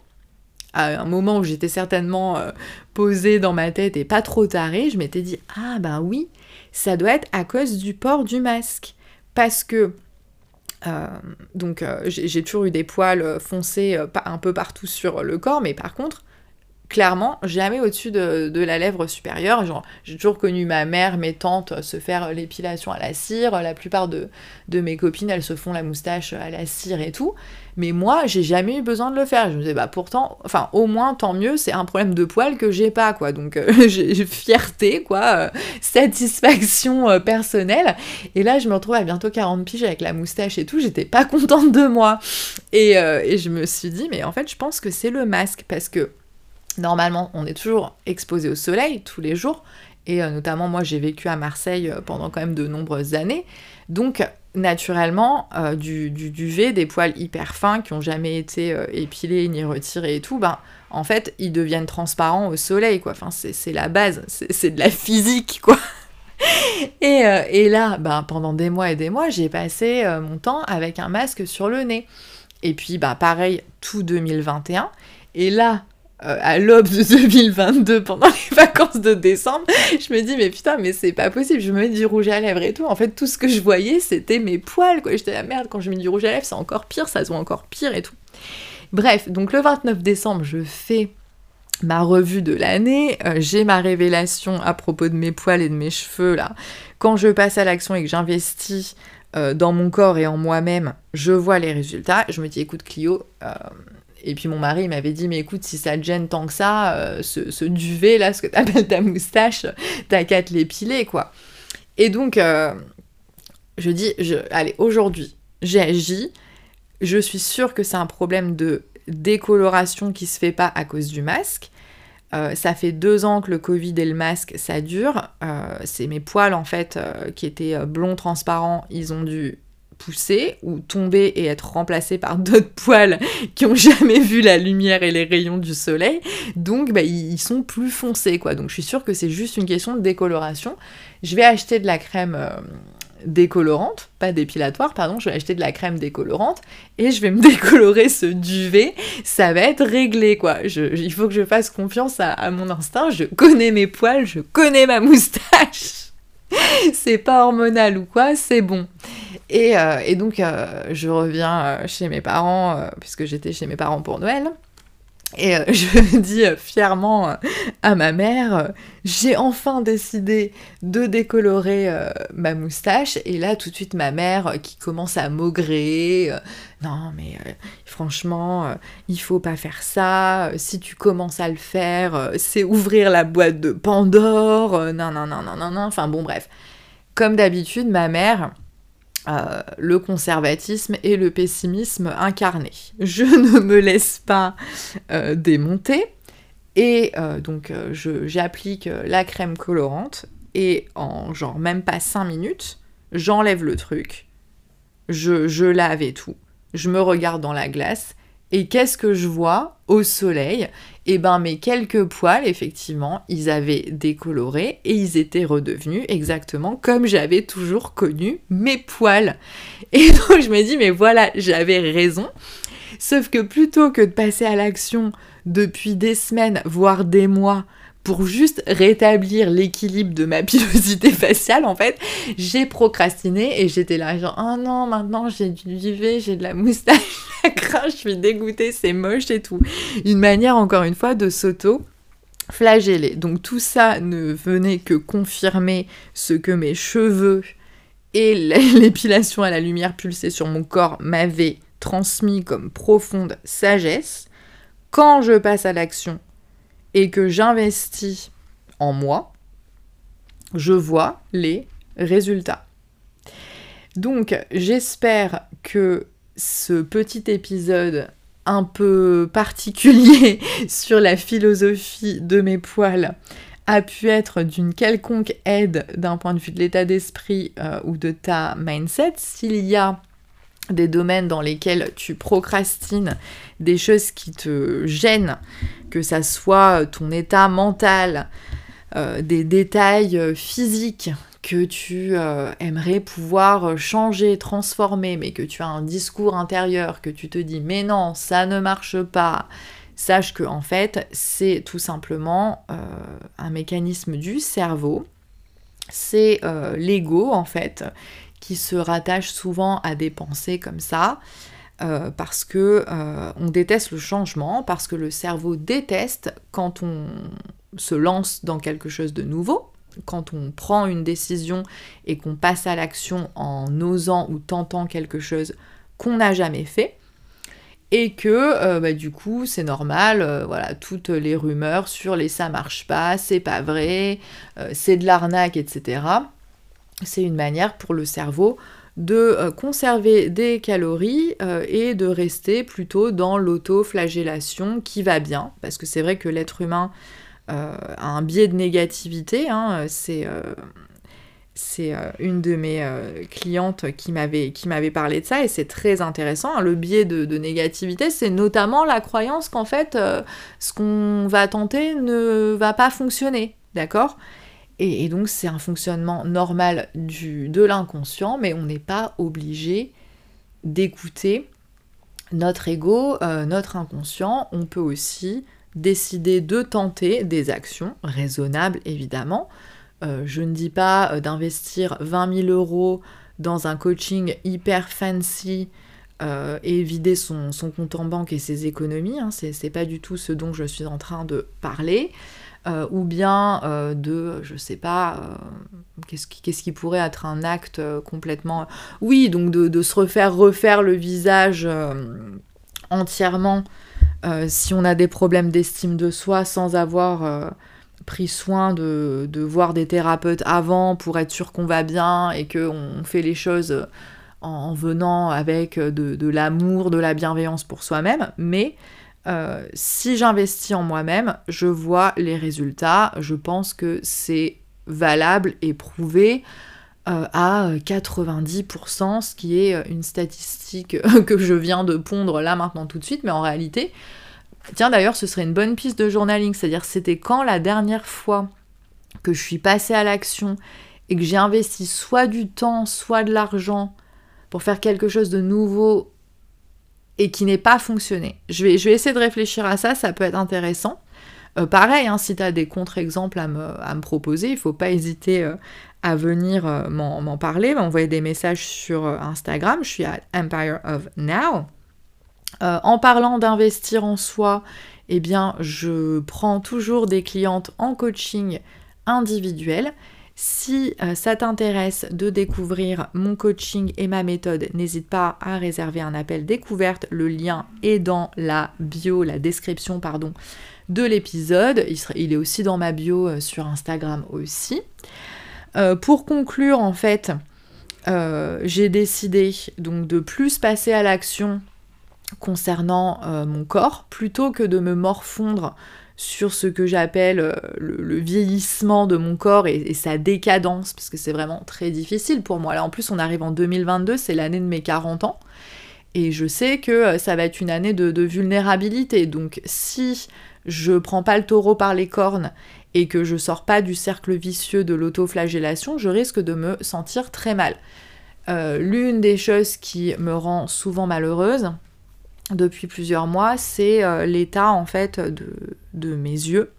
[0.72, 2.52] à un moment où j'étais certainement euh,
[2.94, 6.28] posée dans ma tête et pas trop tarée, je m'étais dit ah ben oui,
[6.72, 8.94] ça doit être à cause du port du masque.
[9.34, 9.92] Parce que
[10.86, 11.06] euh,
[11.54, 15.74] donc euh, j'ai toujours eu des poils foncés un peu partout sur le corps, mais
[15.74, 16.24] par contre,
[16.90, 19.64] clairement jamais au-dessus de, la lèvre supérieure.
[20.04, 23.52] J'ai toujours connu ma mère, mes tantes se faire l'épilation à la cire.
[23.62, 24.28] La plupart de,
[24.68, 27.34] mes copines, elles se font la moustache à la cire et tout.
[27.76, 29.50] Mais moi, j'ai jamais eu besoin de le faire.
[29.50, 32.58] Je me disais, bah pourtant, enfin, au moins, tant mieux, c'est un problème de poils
[32.58, 33.30] que j'ai pas, quoi.
[33.32, 35.50] Donc, euh, j'ai fierté, quoi, euh,
[35.80, 37.96] satisfaction euh, personnelle.
[38.34, 40.80] Et là, je me retrouve à bientôt 40 piges avec la moustache et tout.
[40.80, 42.18] J'étais pas contente de moi.
[42.72, 45.64] Et, et je me suis dit, mais en fait, je pense que c'est le masque
[45.68, 46.10] parce que
[46.80, 49.62] Normalement, on est toujours exposé au soleil tous les jours.
[50.06, 53.44] Et euh, notamment, moi, j'ai vécu à Marseille euh, pendant quand même de nombreuses années.
[53.90, 59.62] Donc, naturellement, euh, du, duvet, des poils hyper fins qui n'ont jamais été épilés ni
[59.62, 63.12] retirés et tout, ben, en fait, ils deviennent transparents au soleil, quoi.
[63.12, 65.78] Enfin, c'est la base, c'est de la physique, quoi.
[67.02, 70.98] et, et, là, ben, pendant des mois et des mois, j'ai passé mon temps avec
[70.98, 72.06] un masque sur le nez.
[72.62, 74.90] Et puis, ben, pareil, tout 2021.
[75.34, 75.84] Et là,
[76.24, 80.76] euh, à l'aube de 2022 pendant les vacances de décembre, je me dis mais putain
[80.76, 82.84] mais c'est pas possible, je me mets du rouge à lèvres et tout.
[82.84, 85.12] En fait tout ce que je voyais c'était mes poils quoi.
[85.12, 87.28] J'étais la merde quand je mets du rouge à lèvres c'est encore pire, ça se
[87.30, 88.14] voit encore pire et tout.
[88.92, 91.10] Bref, donc le 29 décembre, je fais
[91.82, 95.74] ma revue de l'année, euh, j'ai ma révélation à propos de mes poils et de
[95.74, 96.54] mes cheveux là.
[96.98, 98.96] Quand je passe à l'action et que j'investis
[99.36, 102.24] euh, dans mon corps et en moi-même, je vois les résultats.
[102.28, 103.22] Je me dis, écoute Clio,
[104.24, 107.18] et puis mon mari m'avait dit, mais écoute, si ça te gêne tant que ça,
[107.22, 109.66] ce, duvet là, ce que t'appelles ta moustache,
[110.08, 111.32] t'as qu'à te l'épiler quoi.
[111.96, 116.30] Et donc, je dis, je, allez, aujourd'hui, j'ai agi,
[117.00, 121.08] je suis sûre que c'est un problème de décoloration qui se fait pas à cause
[121.08, 121.70] du masque.
[122.32, 125.28] Euh, ça fait deux ans que le Covid et le masque, ça dure.
[125.42, 129.58] Euh, c'est mes poils, en fait, euh, qui étaient blonds transparents, ils ont dû
[130.04, 133.18] pousser ou tomber et être remplacés par d'autres poils
[133.54, 136.20] qui ont jamais vu la lumière et les rayons du soleil.
[136.56, 138.54] Donc, bah, ils sont plus foncés, quoi.
[138.54, 140.76] Donc, je suis sûre que c'est juste une question de décoloration.
[141.22, 142.36] Je vais acheter de la crème
[143.26, 146.60] décolorante, pas dépilatoire, pardon, je vais acheter de la crème décolorante
[146.98, 150.58] et je vais me décolorer ce duvet, ça va être réglé quoi.
[150.64, 154.86] il faut que je fasse confiance à, mon instinct, je connais mes poils, je connais
[154.86, 156.10] ma moustache.
[156.92, 158.88] c'est pas hormonal ou quoi, c'est bon.
[159.50, 164.02] Et, euh, donc euh, je reviens euh, chez mes parents, puisque j'étais chez mes parents
[164.02, 164.52] pour Noël.
[165.36, 167.34] Et euh, je dis euh, fièrement euh,
[167.82, 168.72] à ma mère,
[169.04, 171.88] j'ai enfin décidé de décolorer
[172.32, 173.18] ma moustache.
[173.24, 176.30] Et là, tout de suite, ma mère qui commence à maugrer.
[176.82, 177.38] non, mais
[177.84, 178.74] franchement,
[179.08, 180.50] il faut pas faire ça.
[180.56, 184.92] Si tu commences à le faire, c'est ouvrir la boîte de Pandore.
[184.92, 185.82] non, non, non, non, non, non.
[185.82, 186.48] Enfin bon, bref.
[187.14, 188.52] Comme d'habitude, ma mère,
[189.28, 192.70] euh, le conservatisme et le pessimisme incarné.
[192.98, 194.56] Je ne me laisse pas
[195.10, 196.04] euh, démonter.
[196.76, 200.26] Et euh, donc j'applique la crème colorante.
[200.54, 202.78] Et en genre même pas 5 minutes,
[203.12, 204.28] j'enlève le truc,
[205.08, 206.34] je, je lave et tout,
[206.74, 208.16] je me regarde dans la glace
[208.52, 210.68] et qu'est-ce que je vois au soleil?
[211.06, 217.06] Eh ben mes quelques poils, effectivement, ils avaient décoloré et ils étaient redevenus exactement comme
[217.06, 219.36] j'avais toujours connu mes poils.
[219.92, 222.28] Et donc je me dis, mais voilà, j'avais raison.
[222.98, 225.12] Sauf que plutôt que de passer à l'action
[225.46, 227.64] depuis des semaines, voire des mois,
[228.02, 231.98] pour juste rétablir l'équilibre de ma pilosité faciale, en fait,
[232.38, 236.54] j'ai procrastiné et j'étais là genre, oh non, maintenant j'ai du duvet, j'ai de la
[236.54, 236.98] moustache,
[237.44, 239.60] la crache, je suis dégoûtée, c'est moche et tout.
[240.04, 241.82] Une manière, encore une fois, de s'auto
[242.50, 243.16] flageller.
[243.16, 247.42] Donc tout ça ne venait que confirmer ce que mes cheveux
[248.14, 248.34] et
[248.74, 254.26] l'épilation à la lumière pulsée sur mon corps m'avaient transmis comme profonde sagesse.
[254.90, 256.18] Quand je passe à l'action,
[256.94, 258.30] et que j'investis
[258.78, 259.32] en moi,
[260.54, 262.66] je vois les résultats.
[263.96, 268.08] Donc j'espère que ce petit épisode
[268.46, 273.14] un peu particulier sur la philosophie de mes poils
[273.66, 277.96] a pu être d'une quelconque aide d'un point de vue de l'état d'esprit euh, ou
[277.96, 279.12] de ta mindset.
[279.16, 280.00] S'il y a
[280.70, 283.16] des domaines dans lesquels tu procrastines,
[283.58, 285.38] des choses qui te gênent,
[285.90, 288.28] que ça soit ton état mental,
[288.96, 291.10] euh, des détails euh, physiques
[291.42, 297.08] que tu euh, aimerais pouvoir changer, transformer, mais que tu as un discours intérieur, que
[297.08, 299.46] tu te dis mais non, ça ne marche pas,
[299.94, 302.66] sache que en fait c'est tout simplement
[303.38, 305.06] un mécanisme du cerveau,
[305.88, 306.40] c'est
[306.76, 307.84] l'ego en fait
[308.40, 311.20] qui se rattache souvent à des pensées comme ça.
[311.82, 317.06] Euh, parce que euh, on déteste le changement, parce que le cerveau déteste quand on
[317.78, 319.70] se lance dans quelque chose de nouveau,
[320.04, 321.62] quand on prend une décision
[322.04, 325.54] et qu'on passe à l'action en osant ou tentant quelque chose
[325.96, 326.98] qu'on n'a jamais fait,
[327.92, 332.50] et que euh, bah, du coup c'est normal, voilà, toutes les rumeurs sur les ça
[332.50, 334.18] marche pas, c'est pas vrai,
[334.74, 336.02] c'est de l'arnaque, etc.
[337.02, 338.58] C'est une manière pour le cerveau
[338.96, 345.52] de euh, conserver des calories euh, et de rester plutôt dans l'auto-flagellation qui va bien,
[345.62, 346.90] parce que c'est vrai que l'être humain
[347.50, 350.26] euh, a un biais de négativité, hein, c'est
[352.18, 352.86] une de mes
[353.30, 356.56] clientes qui m'avait, parlé de ça et c'est très intéressant.
[356.56, 356.60] Hein.
[356.62, 359.98] Le biais de négativité, c'est notamment la croyance qu'en fait,
[360.58, 363.56] ce qu'on va tenter ne va pas fonctionner.
[363.74, 364.16] D'accord?
[364.82, 369.92] Et, donc c'est un fonctionnement normal du, de l'inconscient, mais on n'est pas obligé
[370.64, 371.50] d'écouter
[372.32, 374.48] notre ego, euh, notre inconscient.
[374.52, 379.50] On peut aussi décider de tenter des actions raisonnables évidemment.
[380.02, 383.02] Euh, je ne dis pas euh, d'investir 20 000 euros
[383.38, 385.68] dans un coaching hyper fancy
[386.62, 389.18] et vider son, compte en banque et ses économies.
[389.18, 392.12] Hein, c'est pas du tout ce dont je suis en train de parler.
[392.66, 393.60] Ou bien
[393.94, 395.38] de, je sais pas,
[396.06, 398.66] qu'est-ce qui, pourrait être un acte complètement...
[399.00, 401.68] Oui, donc de, de, se refaire refaire le visage
[402.90, 403.64] entièrement
[404.48, 407.52] si on a des problèmes d'estime de soi sans avoir
[408.06, 413.04] pris soin de, voir des thérapeutes avant pour être sûr qu'on va bien et qu'on
[413.04, 413.86] fait les choses
[414.40, 418.32] en, venant avec de, l'amour, de la bienveillance pour soi-même.
[418.38, 418.76] Mais
[419.26, 423.12] euh, si j'investis en moi-même, je vois les résultats.
[423.18, 426.42] Je pense que c'est valable et prouvé
[427.08, 432.86] euh, à 90%, ce qui est une statistique que je viens de pondre là maintenant
[432.86, 433.92] tout de suite, mais en réalité,
[434.74, 438.48] Tiens, d'ailleurs, ce serait une bonne piste de journaling, c'est-à-dire c'était quand la dernière fois
[439.22, 440.56] que je suis passée à l'action
[441.08, 443.94] et que j'ai investi soit du temps, soit de l'argent
[444.48, 446.12] pour faire quelque chose de nouveau
[447.20, 448.40] et qui n'est pas fonctionné.
[448.48, 451.02] Je vais, essayer de réfléchir à ça, ça peut être intéressant.
[451.58, 454.88] Euh, pareil, hein, si tu as des contre-exemples à me, proposer, il ne faut pas
[454.90, 455.56] hésiter euh,
[456.02, 459.80] à venir euh, m'en parler, m'envoyer des messages sur Instagram.
[459.82, 461.66] Je suis à Empire of Now.
[462.62, 464.64] En parlant d'investir en soi,
[465.10, 468.60] eh bien, je prends toujours des clientes en coaching
[469.06, 469.92] individuel.
[470.42, 476.00] Si euh, ça t'intéresse de découvrir mon coaching et ma méthode, n'hésite pas à réserver
[476.00, 477.04] un appel découverte.
[477.10, 480.32] Le lien est dans la bio, la description, pardon,
[480.88, 481.84] de l'épisode.
[482.14, 484.80] Il, est aussi dans ma bio euh, sur Instagram aussi.
[486.00, 487.32] pour conclure, en fait,
[488.06, 491.60] j'ai décidé donc de plus passer à l'action
[492.38, 495.74] concernant euh, mon corps, plutôt que de me morfondre
[496.20, 501.16] sur ce que j'appelle euh, le, vieillissement de mon corps et, sa décadence, parce que
[501.16, 502.74] c'est vraiment très difficile pour moi.
[502.74, 505.40] Là, en plus, on arrive en 2022, c'est l'année de mes 40 ans,
[506.12, 509.24] et je sais que euh, ça va être une année de, vulnérabilité.
[509.24, 510.28] Donc, si
[510.66, 512.52] je prends pas le taureau par les cornes
[512.92, 517.30] et que je sors pas du cercle vicieux de l'autoflagellation, je risque de me sentir
[517.30, 517.76] très mal.
[518.48, 521.70] L'une des choses qui me rend souvent malheureuse,
[522.54, 525.46] depuis plusieurs mois, c'est euh, l'état en fait de,
[525.94, 526.72] mes yeux.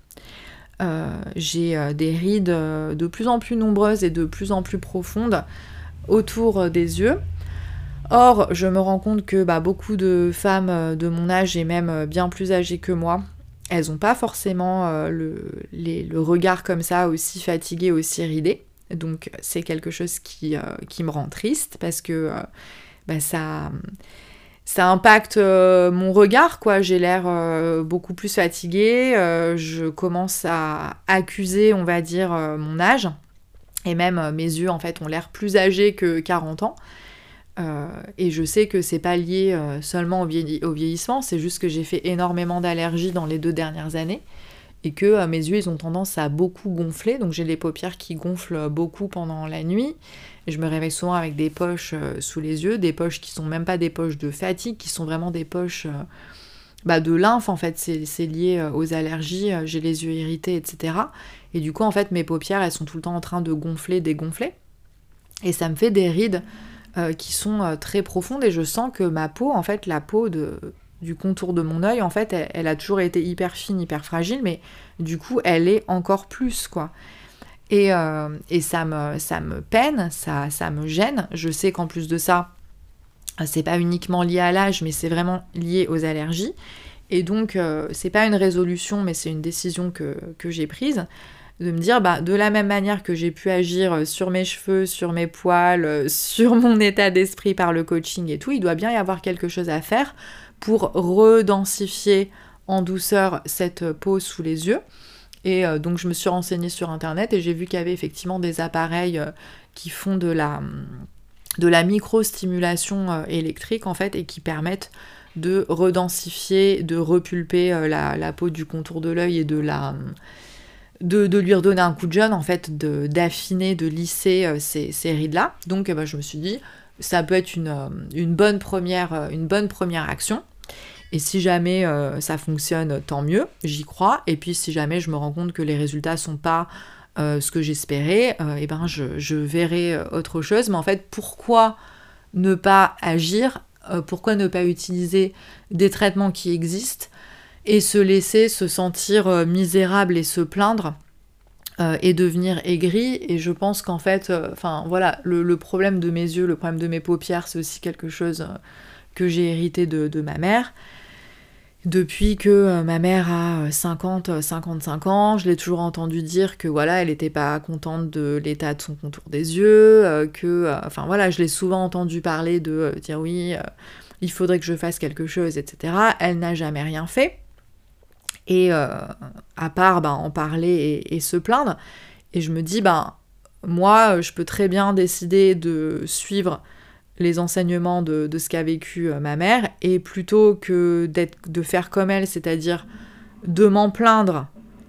[0.81, 4.79] Euh, j'ai euh, des rides de plus en plus nombreuses et de plus en plus
[4.79, 5.43] profondes
[6.07, 7.19] autour des yeux.
[8.09, 12.05] Or, je me rends compte que bah, beaucoup de femmes de mon âge et même
[12.05, 13.23] bien plus âgées que moi,
[13.69, 18.65] elles n'ont pas forcément le, regard comme ça, aussi fatigué, aussi ridé.
[18.93, 20.57] Donc c'est quelque chose qui,
[21.03, 22.31] me rend triste parce que
[23.07, 23.71] bah, ça
[24.71, 26.81] ça impacte euh, mon regard, quoi.
[26.81, 32.79] J'ai l'air euh, beaucoup plus fatiguée, euh, je commence à accuser, on va dire, mon
[32.79, 33.09] âge.
[33.83, 36.75] Et même mes yeux, en fait, ont l'air plus âgés que 40 ans.
[38.17, 41.83] et je sais que c'est pas lié seulement au, au vieillissement, c'est juste que j'ai
[41.83, 44.21] fait énormément d'allergies dans les deux dernières années
[44.83, 48.15] et que mes yeux ils ont tendance à beaucoup gonfler, donc j'ai les paupières qui
[48.15, 49.95] gonflent beaucoup pendant la nuit
[50.47, 53.45] je me réveille souvent avec des poches euh, sous les yeux, des poches qui sont
[53.45, 56.03] même pas des poches de fatigue, qui sont vraiment des poches euh,
[56.83, 60.95] bah, de lymphe en fait, c'est lié euh, aux allergies, j'ai les yeux irrités, etc.
[61.53, 63.53] Et du coup en fait mes paupières elles sont tout le temps en train de
[63.53, 64.53] gonfler, dégonfler.
[65.43, 66.43] Et ça me fait des rides
[67.17, 71.15] qui sont très profondes et je sens que ma peau, en fait la peau du
[71.15, 74.59] contour de mon œil, en fait elle a toujours été hyper fine, hyper fragile, mais
[74.99, 76.91] du coup elle est encore plus quoi.
[77.71, 81.27] Euh, et, ça, me, ça me peine, ça, ça me gêne.
[81.31, 82.51] Je sais qu'en plus de ça,
[83.45, 86.53] c'est pas uniquement lié à l'âge, mais c'est vraiment lié aux allergies.
[87.09, 91.05] Et donc, euh, c'est pas une résolution, mais c'est une décision que, j'ai prise
[91.59, 94.85] de me dire, bah, de la même manière que j'ai pu agir sur mes cheveux,
[94.85, 98.91] sur mes poils, sur mon état d'esprit par le coaching et tout, il doit bien
[98.91, 100.15] y avoir quelque chose à faire
[100.59, 102.31] pour redensifier
[102.67, 104.79] en douceur cette peau sous les yeux.
[105.43, 107.93] Et euh, donc je me suis renseignée sur internet et j'ai vu qu'il y avait
[107.93, 109.31] effectivement des appareils euh,
[109.73, 110.61] qui font de la,
[111.57, 114.91] de la micro-stimulation euh, électrique en fait et qui permettent
[115.35, 119.95] de redensifier, de repulper la, peau du contour de l'œil et de la.
[120.99, 125.55] De, lui redonner un coup de jeune, en fait, d'affiner, de, lisser ces, ces rides-là.
[125.67, 126.59] Donc bah, je me suis dit,
[126.99, 130.43] ça peut être une, bonne, première, une bonne première action.
[131.11, 134.21] Et si jamais euh, ça fonctionne, tant mieux, j'y crois.
[134.27, 136.67] Et puis si jamais je me rends compte que les résultats sont pas
[137.19, 140.69] euh, ce que j'espérais, euh, eh ben je, verrai autre chose.
[140.69, 141.77] Mais en fait, pourquoi
[142.33, 143.65] ne pas agir
[144.07, 145.33] Pourquoi ne pas utiliser
[145.69, 147.07] des traitements qui existent
[147.65, 150.95] et se laisser se sentir misérable et se plaindre
[152.01, 153.19] et devenir aigri?
[153.27, 156.87] Et je pense qu'en fait enfin voilà le, problème de mes yeux le problème de
[156.87, 158.47] mes paupières c'est aussi quelque chose
[159.15, 160.73] que j'ai hérité de, ma mère.
[161.85, 166.67] Depuis que euh, ma mère a 50, 55 ans, je l'ai toujours entendu dire que
[166.67, 171.31] voilà, elle n'était pas contente de l'état de son contour des yeux, que, enfin voilà,
[171.31, 173.55] je l'ai souvent entendu parler de dire oui,
[174.21, 175.93] il faudrait que je fasse quelque chose, etc.
[176.19, 177.39] Elle n'a jamais rien fait.
[178.47, 181.77] Et à part ben, en parler et, se plaindre.
[182.33, 183.15] Et je me dis, ben,
[183.65, 186.61] moi, je peux très bien décider de suivre
[187.19, 191.09] les enseignements de, ce qu'a vécu euh, ma mère, et plutôt que
[191.47, 192.85] de faire comme elle, c'est-à-dire
[193.45, 194.47] de m'en plaindre,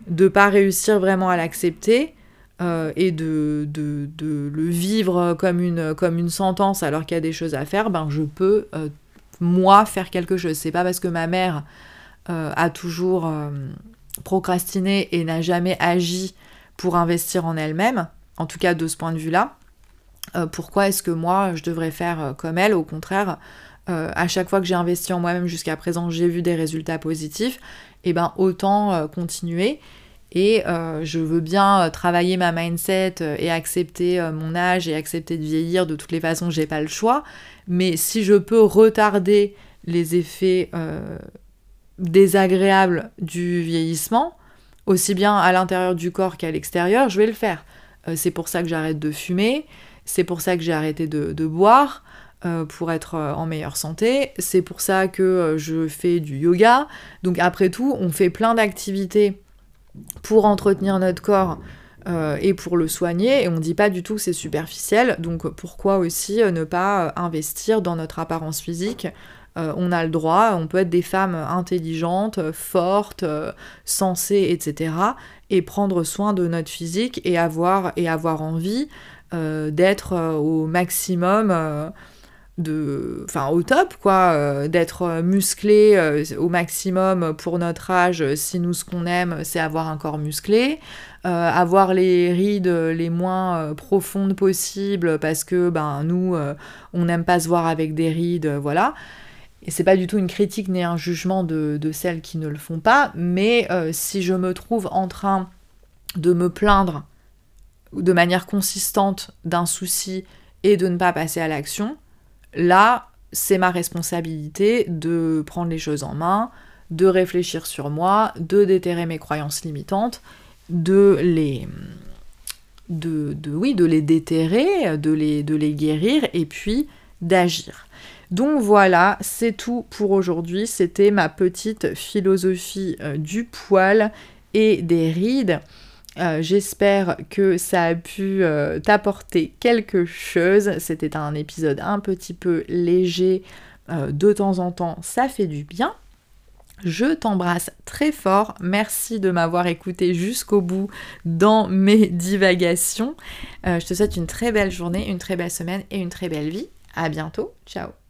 [0.08, 2.14] de pas réussir vraiment à l'accepter,
[2.60, 7.22] euh, et de, de, le vivre comme une, comme une sentence alors qu'il y a
[7.22, 8.88] des choses à faire, ben je peux, euh,
[9.40, 10.56] moi, faire quelque chose.
[10.56, 11.64] C'est pas parce que ma mère
[12.28, 13.28] a toujours
[14.22, 16.36] procrastiné et n'a jamais agi
[16.76, 18.06] pour investir en elle-même,
[18.36, 19.56] en tout cas de ce point de vue-là,
[20.34, 22.74] euh, pourquoi est-ce que moi je devrais faire euh, comme elle?
[22.74, 23.38] Au contraire,
[23.90, 26.98] euh, à chaque fois que j'ai investi en moi-même jusqu'à présent, j'ai vu des résultats
[26.98, 27.56] positifs,
[28.04, 29.78] et eh ben autant continuer.
[30.34, 35.86] Et je veux bien travailler ma mindset et accepter mon âge et accepter de vieillir.
[35.86, 37.22] De toutes les façons, j'ai pas le choix.
[37.68, 39.54] Mais si je peux retarder
[39.84, 40.70] les effets
[41.98, 44.36] désagréables du vieillissement,
[44.86, 47.64] aussi bien à l'intérieur du corps qu'à l'extérieur, je vais le faire.
[48.16, 49.66] C'est pour ça que j'arrête de fumer,
[50.04, 52.02] c'est pour ça que j'ai arrêté de, boire,
[52.44, 56.88] euh, pour être euh, en meilleure santé, c'est pour ça que je fais du yoga.
[57.22, 59.40] Donc après tout, on fait plein d'activités
[60.22, 61.58] pour entretenir notre corps
[62.40, 65.98] et pour le soigner, et on dit pas du tout que c'est superficiel, donc pourquoi
[65.98, 69.06] aussi ne pas investir dans notre apparence physique?
[69.54, 73.24] On a le droit, on peut être des femmes intelligentes, fortes,
[73.84, 74.90] sensées, etc
[75.52, 78.88] et prendre soin de notre physique et avoir, et avoir envie euh,
[79.70, 81.90] d'être euh, au maximum euh,
[82.58, 88.84] de enfin au top quoi d'être musclé au maximum pour notre âge si nous ce
[88.84, 90.78] qu'on aime c'est avoir un corps musclé
[91.24, 96.36] avoir les rides les moins profondes possibles parce que ben nous
[96.92, 98.92] on n'aime pas se voir avec des rides voilà.
[99.64, 102.58] Et c'est pas du tout une critique ni un jugement de, celles qui ne le
[102.58, 105.48] font pas, mais euh, si je me trouve en train
[106.16, 107.04] de me plaindre
[107.92, 110.24] de manière consistante d'un souci
[110.62, 111.96] et de ne pas passer à l'action,
[112.54, 116.50] là, c'est ma responsabilité de prendre les choses en main,
[116.90, 120.22] de réfléchir sur moi, de déterrer mes croyances limitantes,
[120.68, 121.66] de les
[122.88, 126.88] de, oui, de les déterrer, de les, de les guérir et puis
[127.22, 127.86] d'agir.
[128.30, 130.66] Donc voilà, c'est tout pour aujourd'hui.
[130.66, 134.12] C'était ma petite philosophie euh, du poil
[134.54, 135.60] et des rides.
[136.18, 140.78] Euh, j'espère que ça a pu euh, t'apporter quelque chose.
[140.78, 143.42] C'était un épisode un petit peu léger.
[143.88, 145.94] de temps en temps, ça fait du bien.
[146.84, 148.54] Je t'embrasse très fort.
[148.60, 150.88] Merci de m'avoir écouté jusqu'au bout
[151.24, 153.16] dans mes divagations.
[153.64, 156.48] je te souhaite une très belle journée, une très belle semaine et une très belle
[156.48, 156.68] vie.
[156.94, 157.52] À bientôt.
[157.66, 158.01] Ciao.